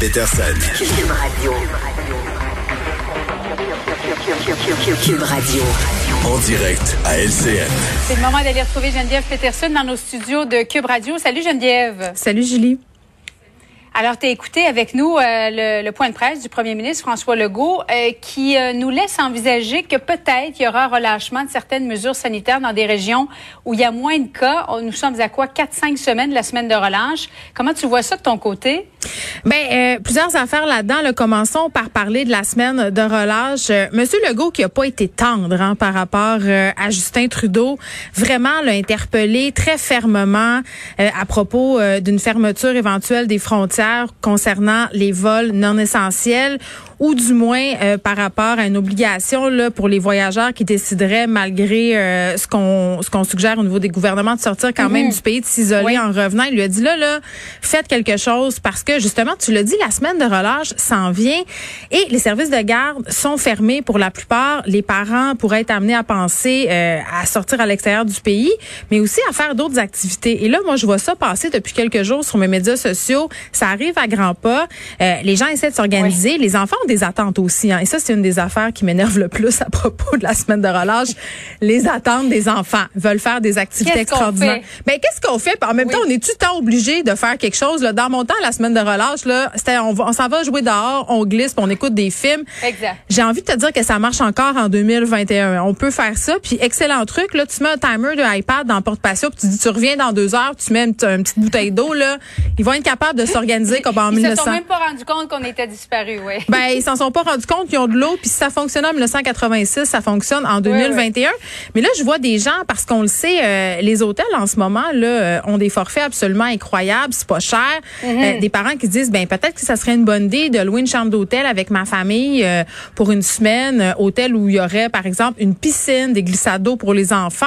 Peterson. 0.00 0.54
Cube 0.76 1.10
Radio. 1.10 1.52
Cube 5.02 5.22
Radio. 5.22 5.62
En 6.24 6.38
direct 6.38 6.96
à 7.04 7.18
LCN. 7.18 7.66
C'est 8.06 8.14
le 8.14 8.22
moment 8.22 8.40
d'aller 8.44 8.62
retrouver 8.62 8.92
Geneviève 8.92 9.24
Peterson 9.28 9.70
dans 9.70 9.82
nos 9.82 9.96
studios 9.96 10.44
de 10.44 10.62
Cube 10.62 10.86
Radio. 10.86 11.18
Salut 11.18 11.42
Geneviève. 11.42 12.12
Salut 12.14 12.44
Julie. 12.44 12.78
Alors, 13.94 14.18
tu 14.18 14.26
as 14.26 14.30
écouté 14.30 14.64
avec 14.64 14.94
nous 14.94 15.16
euh, 15.16 15.20
le, 15.50 15.84
le, 15.84 15.92
point 15.92 16.08
de 16.08 16.14
presse 16.14 16.42
du 16.42 16.48
premier 16.48 16.74
ministre 16.74 17.02
François 17.02 17.36
Legault 17.36 17.82
euh, 17.90 18.12
qui 18.20 18.56
euh, 18.56 18.72
nous 18.72 18.90
laisse 18.90 19.18
envisager 19.18 19.82
que 19.82 19.96
peut-être 19.96 20.58
il 20.58 20.62
y 20.62 20.68
aura 20.68 20.84
un 20.84 20.88
relâchement 20.88 21.42
de 21.42 21.50
certaines 21.50 21.86
mesures 21.86 22.14
sanitaires 22.14 22.60
dans 22.60 22.72
des 22.72 22.86
régions 22.86 23.28
où 23.64 23.74
il 23.74 23.80
y 23.80 23.84
a 23.84 23.90
moins 23.90 24.18
de 24.18 24.28
cas. 24.28 24.66
Nous 24.82 24.92
sommes 24.92 25.20
à 25.20 25.28
quoi? 25.28 25.46
4-5 25.46 25.96
semaines 25.96 26.30
de 26.30 26.34
la 26.34 26.42
semaine 26.42 26.68
de 26.68 26.74
relâche. 26.74 27.28
Comment 27.54 27.72
tu 27.72 27.86
vois 27.86 28.02
ça 28.02 28.16
de 28.16 28.22
ton 28.22 28.38
côté? 28.38 28.86
Ben, 29.44 30.00
plusieurs 30.02 30.36
affaires 30.36 30.66
là-dedans. 30.66 31.00
Là. 31.02 31.12
Commençons 31.12 31.70
par 31.70 31.90
parler 31.90 32.24
de 32.24 32.30
la 32.30 32.44
semaine 32.44 32.90
de 32.90 33.02
relâche. 33.02 33.70
Monsieur 33.92 34.18
Legault 34.28 34.50
qui 34.50 34.62
a 34.64 34.68
pas 34.68 34.84
été 34.84 35.08
tendre 35.08 35.60
hein, 35.60 35.74
par 35.74 35.94
rapport 35.94 36.38
à 36.76 36.90
Justin 36.90 37.28
Trudeau, 37.28 37.78
vraiment 38.14 38.60
l'a 38.64 38.72
interpellé 38.72 39.52
très 39.52 39.78
fermement 39.78 40.60
à 40.98 41.24
propos 41.26 41.80
d'une 42.00 42.18
fermeture 42.18 42.76
éventuelle 42.76 43.26
des 43.26 43.38
frontières 43.38 43.77
concernant 44.20 44.88
les 44.92 45.12
vols 45.12 45.52
non 45.52 45.78
essentiels 45.78 46.58
ou 47.00 47.14
du 47.14 47.32
moins 47.32 47.74
euh, 47.80 47.96
par 47.96 48.16
rapport 48.16 48.58
à 48.58 48.66
une 48.66 48.76
obligation 48.76 49.48
là 49.48 49.70
pour 49.70 49.88
les 49.88 49.98
voyageurs 49.98 50.52
qui 50.52 50.64
décideraient 50.64 51.26
malgré 51.26 51.96
euh, 51.96 52.36
ce 52.36 52.48
qu'on 52.48 53.00
ce 53.02 53.10
qu'on 53.10 53.24
suggère 53.24 53.58
au 53.58 53.62
niveau 53.62 53.78
des 53.78 53.88
gouvernements 53.88 54.34
de 54.34 54.40
sortir 54.40 54.70
quand 54.74 54.88
même 54.88 55.06
mhm. 55.06 55.12
du 55.12 55.20
pays 55.20 55.40
de 55.40 55.46
s'isoler 55.46 55.98
en 55.98 56.08
revenant. 56.08 56.44
Il 56.44 56.54
lui 56.54 56.62
a 56.62 56.68
dit 56.68 56.82
là 56.82 56.96
là 56.96 57.20
faites 57.60 57.86
quelque 57.86 58.16
chose 58.16 58.58
parce 58.58 58.82
que 58.82 58.98
justement 58.98 59.32
tu 59.38 59.52
l'as 59.52 59.62
dit 59.62 59.76
la 59.80 59.90
semaine 59.90 60.18
de 60.18 60.24
relâche 60.24 60.74
s'en 60.76 61.12
vient 61.12 61.40
et 61.92 62.06
les 62.10 62.18
services 62.18 62.50
de 62.50 62.60
garde 62.62 63.08
sont 63.10 63.36
fermés 63.36 63.80
pour 63.80 63.98
la 63.98 64.10
plupart. 64.10 64.62
Les 64.66 64.82
parents 64.82 65.36
pourraient 65.36 65.60
être 65.60 65.70
amenés 65.70 65.94
à 65.94 66.02
penser 66.02 66.66
euh, 66.68 66.98
à 67.12 67.26
sortir 67.26 67.60
à 67.60 67.66
l'extérieur 67.66 68.04
du 68.04 68.20
pays, 68.20 68.52
mais 68.90 68.98
aussi 68.98 69.20
à 69.30 69.32
faire 69.32 69.54
d'autres 69.54 69.78
activités. 69.78 70.44
Et 70.44 70.48
là 70.48 70.58
moi 70.64 70.74
je 70.74 70.84
vois 70.84 70.98
ça 70.98 71.14
passer 71.14 71.50
depuis 71.50 71.74
quelques 71.74 72.02
jours 72.02 72.24
sur 72.24 72.38
mes 72.38 72.48
médias 72.48 72.76
sociaux. 72.76 73.28
Ça 73.52 73.68
arrive 73.68 73.96
à 73.96 74.08
grands 74.08 74.34
pas. 74.34 74.66
les 75.00 75.36
gens 75.36 75.46
essaient 75.46 75.70
de 75.70 75.76
s'organiser. 75.76 76.38
Les 76.38 76.56
enfants 76.56 76.76
des 76.88 77.04
attentes 77.04 77.38
aussi. 77.38 77.70
Hein. 77.70 77.78
Et 77.78 77.86
ça, 77.86 77.98
c'est 78.00 78.12
une 78.12 78.22
des 78.22 78.40
affaires 78.40 78.72
qui 78.72 78.84
m'énerve 78.84 79.18
le 79.18 79.28
plus 79.28 79.60
à 79.62 79.66
propos 79.66 80.16
de 80.16 80.24
la 80.24 80.34
semaine 80.34 80.60
de 80.60 80.68
relâche. 80.68 81.10
Les 81.60 81.86
attentes 81.86 82.28
des 82.28 82.48
enfants 82.48 82.84
veulent 82.96 83.20
faire 83.20 83.40
des 83.40 83.58
activités 83.58 84.00
extraordinaires. 84.00 84.60
Mais 84.86 84.94
ben, 84.94 85.00
qu'est-ce 85.00 85.20
qu'on 85.20 85.38
fait? 85.38 85.62
En 85.64 85.74
même 85.74 85.88
temps, 85.88 86.00
on 86.04 86.10
est 86.10 86.22
tout 86.22 86.30
le 86.32 86.44
temps 86.44 86.56
obligé 86.58 87.02
de 87.02 87.14
faire 87.14 87.38
quelque 87.38 87.56
chose. 87.56 87.82
Là? 87.82 87.92
Dans 87.92 88.10
mon 88.10 88.24
temps, 88.24 88.34
la 88.42 88.52
semaine 88.52 88.74
de 88.74 88.80
relâche, 88.80 89.24
là, 89.24 89.52
c'était 89.54 89.78
on, 89.78 89.94
on 89.98 90.12
s'en 90.12 90.28
va 90.28 90.42
jouer 90.42 90.62
dehors, 90.62 91.06
on 91.08 91.24
glisse, 91.24 91.54
on 91.56 91.70
écoute 91.70 91.94
des 91.94 92.10
films. 92.10 92.44
Exact. 92.64 92.96
J'ai 93.08 93.22
envie 93.22 93.42
de 93.42 93.46
te 93.46 93.56
dire 93.56 93.72
que 93.72 93.82
ça 93.82 93.98
marche 93.98 94.20
encore 94.20 94.56
en 94.56 94.68
2021. 94.68 95.62
On 95.62 95.74
peut 95.74 95.90
faire 95.90 96.16
ça. 96.16 96.36
Puis 96.42 96.58
excellent 96.60 97.04
truc, 97.04 97.34
là, 97.34 97.46
tu 97.46 97.62
mets 97.62 97.70
un 97.70 97.78
timer 97.78 98.16
de 98.16 98.38
iPad 98.38 98.66
dans 98.66 98.80
porte-patio, 98.82 99.30
puis 99.30 99.40
tu 99.40 99.46
dis 99.48 99.58
tu 99.58 99.68
reviens 99.68 99.96
dans 99.96 100.12
deux 100.12 100.34
heures, 100.34 100.54
tu 100.56 100.72
mets 100.72 100.84
une, 100.84 100.94
petite 100.94 101.38
bouteille 101.38 101.70
d'eau 101.70 101.94
là. 101.94 102.18
Ils 102.58 102.64
vont 102.64 102.72
être 102.72 102.82
capables 102.82 103.18
de 103.18 103.26
s'organiser 103.26 103.80
comme 103.80 103.98
en 103.98 104.10
ils 104.10 104.16
1900. 104.16 104.32
Ils 104.32 104.36
se 104.36 104.44
sont 104.44 104.50
même 104.50 104.64
pas 104.64 104.78
rendu 104.78 105.04
compte 105.04 105.28
qu'on 105.28 105.44
était 105.44 105.66
disparu, 105.66 106.20
oui. 106.24 106.34
Ben 106.48 106.77
ils 106.78 106.82
s'en 106.82 106.96
sont 106.96 107.10
pas 107.10 107.22
rendus 107.22 107.46
compte 107.46 107.68
qu'ils 107.68 107.78
ont 107.78 107.86
de 107.86 107.96
l'eau. 107.96 108.16
Puis 108.20 108.30
si 108.30 108.36
ça 108.36 108.50
fonctionnait 108.50 108.88
en 108.88 108.92
1986, 108.92 109.84
ça 109.84 110.00
fonctionne 110.00 110.46
en 110.46 110.60
2021. 110.60 111.30
Mais 111.74 111.80
là, 111.80 111.88
je 111.98 112.04
vois 112.04 112.18
des 112.18 112.38
gens, 112.38 112.64
parce 112.66 112.84
qu'on 112.84 113.02
le 113.02 113.08
sait, 113.08 113.38
euh, 113.42 113.80
les 113.80 114.02
hôtels 114.02 114.26
en 114.36 114.46
ce 114.46 114.56
moment 114.56 114.84
là 114.92 115.06
euh, 115.06 115.40
ont 115.44 115.58
des 115.58 115.68
forfaits 115.68 116.04
absolument 116.04 116.44
incroyables. 116.44 117.12
C'est 117.12 117.26
pas 117.26 117.40
cher. 117.40 117.58
Mhm. 118.02 118.22
Euh, 118.22 118.40
des 118.40 118.48
parents 118.48 118.76
qui 118.76 118.88
disent, 118.88 119.10
ben 119.10 119.26
peut-être 119.26 119.54
que 119.54 119.60
ça 119.60 119.76
serait 119.76 119.94
une 119.94 120.04
bonne 120.04 120.26
idée 120.26 120.50
de 120.50 120.60
louer 120.60 120.80
une 120.80 120.86
chambre 120.86 121.10
d'hôtel 121.10 121.46
avec 121.46 121.70
ma 121.70 121.84
famille 121.84 122.46
pour 122.94 123.10
une 123.10 123.22
semaine. 123.22 123.94
hôtel 123.98 124.34
où 124.34 124.48
il 124.48 124.56
y 124.56 124.60
aurait, 124.60 124.88
par 124.88 125.06
exemple, 125.06 125.42
une 125.42 125.54
piscine, 125.54 126.12
des 126.12 126.22
glissades 126.22 126.62
d'eau 126.62 126.76
pour 126.76 126.94
les 126.94 127.12
enfants. 127.12 127.46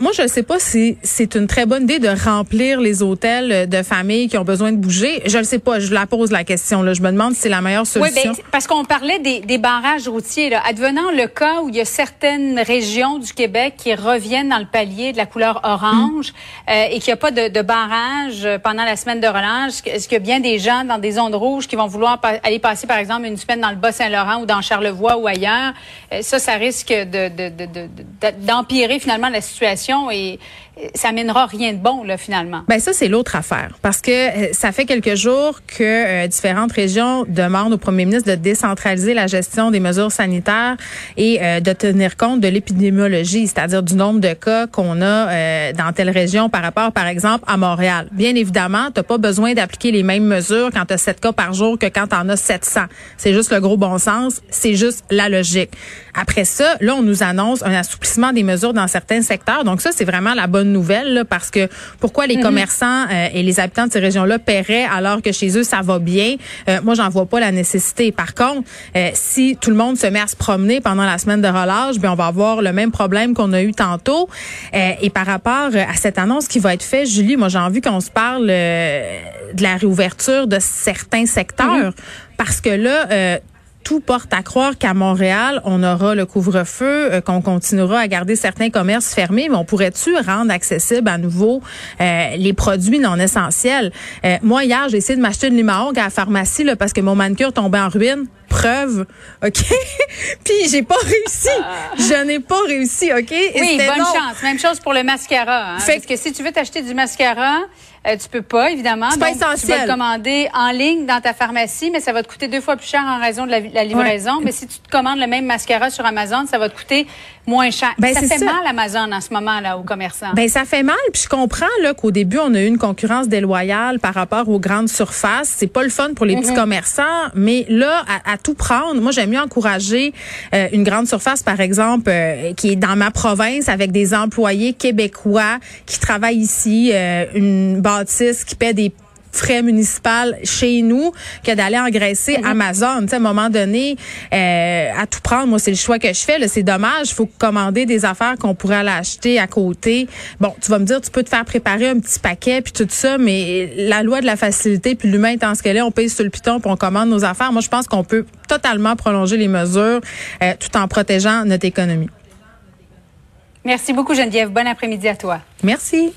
moi, 0.00 0.12
je 0.16 0.22
ne 0.22 0.26
sais 0.26 0.42
pas 0.42 0.58
si 0.58 0.96
c'est 1.02 1.34
une 1.34 1.46
très 1.46 1.66
bonne 1.66 1.84
idée 1.84 1.98
de 1.98 2.08
remplir 2.08 2.80
les 2.80 3.02
hôtels 3.02 3.68
de 3.68 3.82
familles 3.82 4.28
qui 4.28 4.38
ont 4.38 4.44
besoin 4.44 4.72
de 4.72 4.76
bouger. 4.76 5.22
Je 5.26 5.38
ne 5.38 5.42
sais 5.44 5.58
pas. 5.58 5.78
Je 5.78 5.92
la 5.92 6.06
pose 6.06 6.30
la 6.30 6.44
question. 6.44 6.82
Là. 6.82 6.92
Je 6.94 7.02
me 7.02 7.10
demande 7.10 7.34
si 7.34 7.42
c'est 7.42 7.48
la 7.48 7.60
meilleure 7.60 7.86
solution. 7.86 8.30
Oui, 8.32 8.36
ben, 8.36 8.39
parce 8.50 8.66
qu'on 8.66 8.84
parlait 8.84 9.18
des, 9.18 9.58
barrages 9.58 10.08
routiers. 10.08 10.50
Là. 10.50 10.62
Advenant 10.66 11.10
le 11.12 11.26
cas 11.26 11.60
où 11.62 11.68
il 11.68 11.76
y 11.76 11.80
a 11.80 11.84
certaines 11.84 12.58
régions 12.58 13.18
du 13.18 13.32
Québec 13.32 13.74
qui 13.76 13.94
reviennent 13.94 14.48
dans 14.48 14.58
le 14.58 14.66
palier 14.66 15.12
de 15.12 15.16
la 15.16 15.26
couleur 15.26 15.60
orange 15.64 16.32
euh, 16.68 16.84
et 16.90 16.98
qu'il 16.98 17.08
n'y 17.08 17.12
a 17.12 17.16
pas 17.16 17.30
de, 17.30 17.48
de, 17.48 17.62
barrage 17.62 18.48
pendant 18.62 18.84
la 18.84 18.96
semaine 18.96 19.20
de 19.20 19.26
relâche, 19.26 19.74
est-ce 19.84 20.08
qu'il 20.08 20.14
y 20.14 20.20
a 20.20 20.24
bien 20.24 20.40
des 20.40 20.58
gens 20.58 20.84
dans 20.84 20.98
des 20.98 21.12
zones 21.12 21.34
rouges 21.34 21.68
qui 21.68 21.76
vont 21.76 21.86
vouloir 21.86 22.20
aller 22.42 22.58
passer, 22.58 22.86
par 22.86 22.98
exemple, 22.98 23.26
une 23.26 23.36
semaine 23.36 23.60
dans 23.60 23.70
le 23.70 23.76
Bas-Saint-Laurent 23.76 24.42
ou 24.42 24.46
dans 24.46 24.62
Charlevoix 24.62 25.16
ou 25.16 25.26
ailleurs? 25.26 25.72
Euh, 26.12 26.22
ça, 26.22 26.38
ça 26.38 26.54
risque 26.54 26.88
d'empirer 26.88 28.88
de, 28.88 28.94
de, 28.94 29.00
finalement 29.00 29.28
la 29.28 29.40
situation 29.40 30.10
et 30.10 30.38
ça 30.94 31.12
mènera 31.12 31.46
rien 31.46 31.72
de 31.72 31.78
bon 31.78 32.04
finalement. 32.16 32.62
Ben 32.68 32.80
ça 32.80 32.92
c'est 32.92 33.08
l'autre 33.08 33.36
affaire 33.36 33.78
parce 33.82 34.00
que 34.00 34.10
euh, 34.10 34.52
ça 34.52 34.72
fait 34.72 34.86
quelques 34.86 35.14
jours 35.14 35.60
que 35.66 36.26
différentes 36.26 36.72
régions 36.72 37.24
demandent 37.28 37.74
au 37.74 37.78
premier 37.78 38.04
ministre 38.04 38.29
de 38.30 38.34
décentraliser 38.34 39.14
la 39.14 39.26
gestion 39.26 39.70
des 39.70 39.80
mesures 39.80 40.12
sanitaires 40.12 40.76
et 41.16 41.38
euh, 41.42 41.60
de 41.60 41.72
tenir 41.72 42.16
compte 42.16 42.40
de 42.40 42.48
l'épidémiologie, 42.48 43.46
c'est-à-dire 43.46 43.82
du 43.82 43.94
nombre 43.94 44.20
de 44.20 44.32
cas 44.32 44.66
qu'on 44.66 45.02
a 45.02 45.72
dans 45.72 45.92
telle 45.92 46.10
région 46.10 46.48
par 46.48 46.62
rapport 46.62 46.92
par 46.92 47.06
exemple 47.06 47.44
à 47.46 47.56
Montréal. 47.56 48.08
Bien 48.12 48.34
évidemment, 48.34 48.90
tu 48.94 49.02
pas 49.02 49.18
besoin 49.18 49.54
d'appliquer 49.54 49.90
les 49.90 50.02
mêmes 50.02 50.24
mesures 50.24 50.70
quand 50.72 50.84
tu 50.86 50.94
as 50.94 50.98
7 50.98 51.20
cas 51.20 51.32
par 51.32 51.52
jour 51.52 51.78
que 51.78 51.86
quand 51.86 52.06
tu 52.06 52.16
en 52.16 52.28
as 52.28 52.36
700. 52.36 52.82
C'est 53.16 53.32
juste 53.32 53.52
le 53.52 53.60
gros 53.60 53.76
bon 53.76 53.98
sens, 53.98 54.40
c'est 54.50 54.74
juste 54.74 55.04
la 55.10 55.28
logique. 55.28 55.70
Après 56.14 56.44
ça, 56.44 56.76
là 56.80 56.94
on 56.94 57.02
nous 57.02 57.22
annonce 57.22 57.62
un 57.62 57.74
assouplissement 57.74 58.32
des 58.32 58.42
mesures 58.42 58.72
dans 58.72 58.86
certains 58.86 59.22
secteurs. 59.22 59.64
Donc 59.64 59.80
ça 59.80 59.90
c'est 59.92 60.04
vraiment 60.04 60.34
la 60.34 60.46
bonne 60.46 60.72
nouvelle 60.72 61.24
parce 61.28 61.50
que 61.50 61.68
pourquoi 61.98 62.26
les 62.26 62.36
mhm. 62.36 62.42
commerçants 62.42 63.04
euh, 63.10 63.28
et 63.32 63.42
les 63.42 63.60
habitants 63.60 63.86
de 63.86 63.92
ces 63.92 64.00
régions-là 64.00 64.38
paieraient 64.38 64.86
alors 64.90 65.22
que 65.22 65.32
chez 65.32 65.56
eux 65.56 65.62
ça 65.62 65.80
va 65.82 65.98
bien? 65.98 66.36
Euh, 66.68 66.80
Moi, 66.82 66.94
j'en 66.94 67.08
vois 67.08 67.26
pas 67.26 67.40
la 67.40 67.52
nécessité. 67.52 68.12
Par 68.20 68.34
contre, 68.34 68.68
euh, 68.96 69.08
si 69.14 69.56
tout 69.58 69.70
le 69.70 69.76
monde 69.76 69.96
se 69.96 70.06
met 70.06 70.20
à 70.20 70.26
se 70.26 70.36
promener 70.36 70.82
pendant 70.82 71.06
la 71.06 71.16
semaine 71.16 71.40
de 71.40 71.48
relâche, 71.48 71.98
bien 71.98 72.12
on 72.12 72.16
va 72.16 72.26
avoir 72.26 72.60
le 72.60 72.70
même 72.70 72.90
problème 72.90 73.32
qu'on 73.32 73.54
a 73.54 73.62
eu 73.62 73.72
tantôt. 73.72 74.28
et 74.74 75.08
par 75.08 75.24
rapport 75.24 75.70
à 75.74 75.94
cette 75.94 76.18
annonce 76.18 76.46
qui 76.46 76.58
va 76.58 76.74
être 76.74 76.82
faite, 76.82 77.08
Julie, 77.08 77.38
moi 77.38 77.48
j'ai 77.48 77.58
envie 77.58 77.80
qu'on 77.80 78.00
se 78.00 78.10
parle 78.10 78.46
de 78.46 79.62
la 79.62 79.76
réouverture 79.76 80.46
de 80.46 80.58
certains 80.60 81.24
secteurs 81.24 81.66
mhm. 81.66 81.92
parce 82.36 82.60
que 82.60 82.68
là 82.68 83.40
tout 83.84 84.00
porte 84.00 84.32
à 84.32 84.42
croire 84.42 84.78
qu'à 84.78 84.94
Montréal, 84.94 85.60
on 85.64 85.82
aura 85.82 86.14
le 86.14 86.26
couvre-feu, 86.26 87.12
euh, 87.12 87.20
qu'on 87.20 87.42
continuera 87.42 88.00
à 88.00 88.08
garder 88.08 88.36
certains 88.36 88.70
commerces 88.70 89.14
fermés, 89.14 89.48
mais 89.48 89.56
on 89.56 89.64
pourrait-tu 89.64 90.16
rendre 90.16 90.52
accessible 90.52 91.08
à 91.08 91.18
nouveau 91.18 91.60
euh, 92.00 92.36
les 92.36 92.52
produits 92.52 92.98
non 92.98 93.16
essentiels? 93.16 93.92
Euh, 94.24 94.36
moi, 94.42 94.64
hier, 94.64 94.88
j'ai 94.88 94.98
essayé 94.98 95.16
de 95.16 95.22
m'acheter 95.22 95.48
une 95.48 95.56
limaong 95.56 95.98
à 95.98 96.04
la 96.04 96.10
pharmacie 96.10 96.64
là, 96.64 96.76
parce 96.76 96.92
que 96.92 97.00
mon 97.00 97.14
manucure 97.14 97.52
tombait 97.52 97.80
en 97.80 97.88
ruine. 97.88 98.26
Preuve, 98.50 99.06
OK? 99.42 99.62
Puis 100.44 100.68
j'ai 100.70 100.82
pas 100.82 100.98
réussi. 101.02 101.48
Je 101.96 102.24
n'ai 102.24 102.40
pas 102.40 102.60
réussi, 102.66 103.10
OK? 103.12 103.30
oui, 103.30 103.78
bonne 103.78 104.04
chance. 104.04 104.42
Même 104.42 104.58
chose 104.58 104.80
pour 104.80 104.92
le 104.92 105.02
mascara. 105.02 105.74
Hein? 105.74 105.78
Parce 105.86 106.04
que 106.04 106.16
si 106.16 106.32
tu 106.32 106.42
veux 106.42 106.52
t'acheter 106.52 106.82
du 106.82 106.92
mascara, 106.92 107.60
euh, 108.06 108.16
tu 108.16 108.30
peux 108.30 108.40
pas, 108.40 108.70
évidemment. 108.70 109.10
C'est 109.10 109.20
pas 109.20 109.30
essentiel. 109.30 109.58
Tu 109.60 109.66
vas 109.66 109.86
le 109.86 109.90
commander 109.92 110.48
en 110.54 110.70
ligne 110.70 111.04
dans 111.04 111.20
ta 111.20 111.34
pharmacie, 111.34 111.90
mais 111.90 112.00
ça 112.00 112.12
va 112.12 112.22
te 112.22 112.28
coûter 112.28 112.48
deux 112.48 112.62
fois 112.62 112.76
plus 112.76 112.86
cher 112.86 113.02
en 113.06 113.20
raison 113.20 113.44
de 113.44 113.50
la, 113.50 113.84
livraison. 113.84 114.40
Mais 114.42 114.52
si 114.52 114.66
tu 114.66 114.78
te 114.78 114.88
commandes 114.88 115.18
le 115.18 115.26
même 115.26 115.44
mascara 115.44 115.90
sur 115.90 116.06
Amazon, 116.06 116.46
ça 116.50 116.58
va 116.58 116.70
te 116.70 116.76
coûter 116.76 117.06
moins 117.46 117.70
cher. 117.70 117.90
Ben, 117.98 118.14
ça 118.14 118.22
fait 118.22 118.42
mal 118.42 118.66
Amazon 118.66 119.12
en 119.12 119.20
ce 119.20 119.32
moment 119.32 119.60
là 119.60 119.76
aux 119.76 119.82
commerçants. 119.82 120.32
Ben 120.34 120.48
ça 120.48 120.64
fait 120.64 120.82
mal, 120.82 120.96
puis 121.12 121.22
je 121.22 121.28
comprends 121.28 121.66
là 121.82 121.94
qu'au 121.94 122.10
début 122.10 122.38
on 122.38 122.54
a 122.54 122.60
eu 122.60 122.66
une 122.66 122.78
concurrence 122.78 123.28
déloyale 123.28 123.98
par 123.98 124.14
rapport 124.14 124.48
aux 124.48 124.60
grandes 124.60 124.88
surfaces. 124.88 125.54
C'est 125.56 125.66
pas 125.66 125.82
le 125.82 125.90
fun 125.90 126.14
pour 126.14 126.26
les 126.26 126.36
petits 126.36 126.52
mm-hmm. 126.52 126.54
commerçants, 126.54 127.02
mais 127.34 127.66
là 127.68 128.04
à, 128.24 128.38
tout 128.42 128.54
prendre, 128.54 129.00
moi 129.00 129.12
j'aime 129.12 129.30
mieux 129.30 129.40
encourager 129.40 130.12
euh, 130.54 130.68
une 130.72 130.84
grande 130.84 131.06
surface 131.06 131.42
par 131.42 131.60
exemple 131.60 132.10
euh, 132.10 132.52
qui 132.54 132.70
est 132.70 132.76
dans 132.76 132.96
ma 132.96 133.10
province 133.10 133.68
avec 133.68 133.92
des 133.92 134.14
employés 134.14 134.72
québécois 134.72 135.58
qui 135.86 135.98
travaillent 135.98 136.38
ici, 136.38 136.92
une 137.34 137.82
qui 138.46 138.54
paie 138.54 138.74
des 138.74 138.92
frais 139.32 139.62
municipaux 139.62 140.10
chez 140.44 140.82
nous 140.82 141.12
que 141.44 141.54
d'aller 141.54 141.78
engraisser 141.78 142.38
mhm. 142.38 142.44
Amazon. 142.46 143.06
à 143.10 143.16
un 143.16 143.18
moment 143.18 143.50
donné, 143.50 143.96
euh, 144.32 144.90
à 144.96 145.06
tout 145.06 145.20
prendre, 145.20 145.46
moi, 145.46 145.58
c'est 145.58 145.70
le 145.70 145.76
choix 145.76 145.98
que 145.98 146.08
je 146.08 146.20
fais. 146.20 146.46
C'est 146.48 146.62
dommage. 146.62 147.10
Il 147.10 147.14
faut 147.14 147.28
commander 147.38 147.86
des 147.86 148.04
affaires 148.04 148.36
qu'on 148.38 148.54
pourrait 148.54 148.76
aller 148.76 148.90
acheter 148.90 149.38
à 149.38 149.46
côté. 149.46 150.08
Bon, 150.40 150.54
tu 150.60 150.70
vas 150.70 150.78
me 150.78 150.84
dire, 150.84 151.00
tu 151.00 151.10
peux 151.10 151.22
te 151.22 151.28
faire 151.28 151.44
préparer 151.44 151.88
un 151.88 151.98
petit 151.98 152.18
paquet 152.18 152.60
puis 152.62 152.72
tout 152.72 152.86
ça, 152.88 153.18
mais 153.18 153.72
la 153.76 154.02
loi 154.02 154.20
de 154.20 154.26
la 154.26 154.36
facilité 154.36 154.94
puis 154.94 155.08
l'humain 155.10 155.30
étant 155.30 155.54
ce 155.54 155.62
qu'elle 155.62 155.76
est, 155.76 155.82
on 155.82 155.90
paye 155.90 156.08
sur 156.08 156.24
le 156.24 156.30
piton 156.30 156.60
puis 156.60 156.70
on 156.70 156.76
commande 156.76 157.08
nos 157.08 157.24
affaires. 157.24 157.52
Moi, 157.52 157.62
je 157.62 157.68
pense 157.68 157.86
qu'on 157.86 158.04
peut 158.04 158.26
totalement 158.48 158.96
prolonger 158.96 159.36
les 159.36 159.48
mesures 159.48 160.00
euh, 160.42 160.54
tout 160.58 160.76
en 160.76 160.88
protégeant 160.88 161.44
notre 161.44 161.66
économie. 161.66 162.10
Merci 163.64 163.92
beaucoup, 163.92 164.14
Geneviève. 164.14 164.50
Bon 164.50 164.66
après-midi 164.66 165.08
à 165.08 165.16
toi. 165.16 165.40
Merci. 165.62 166.12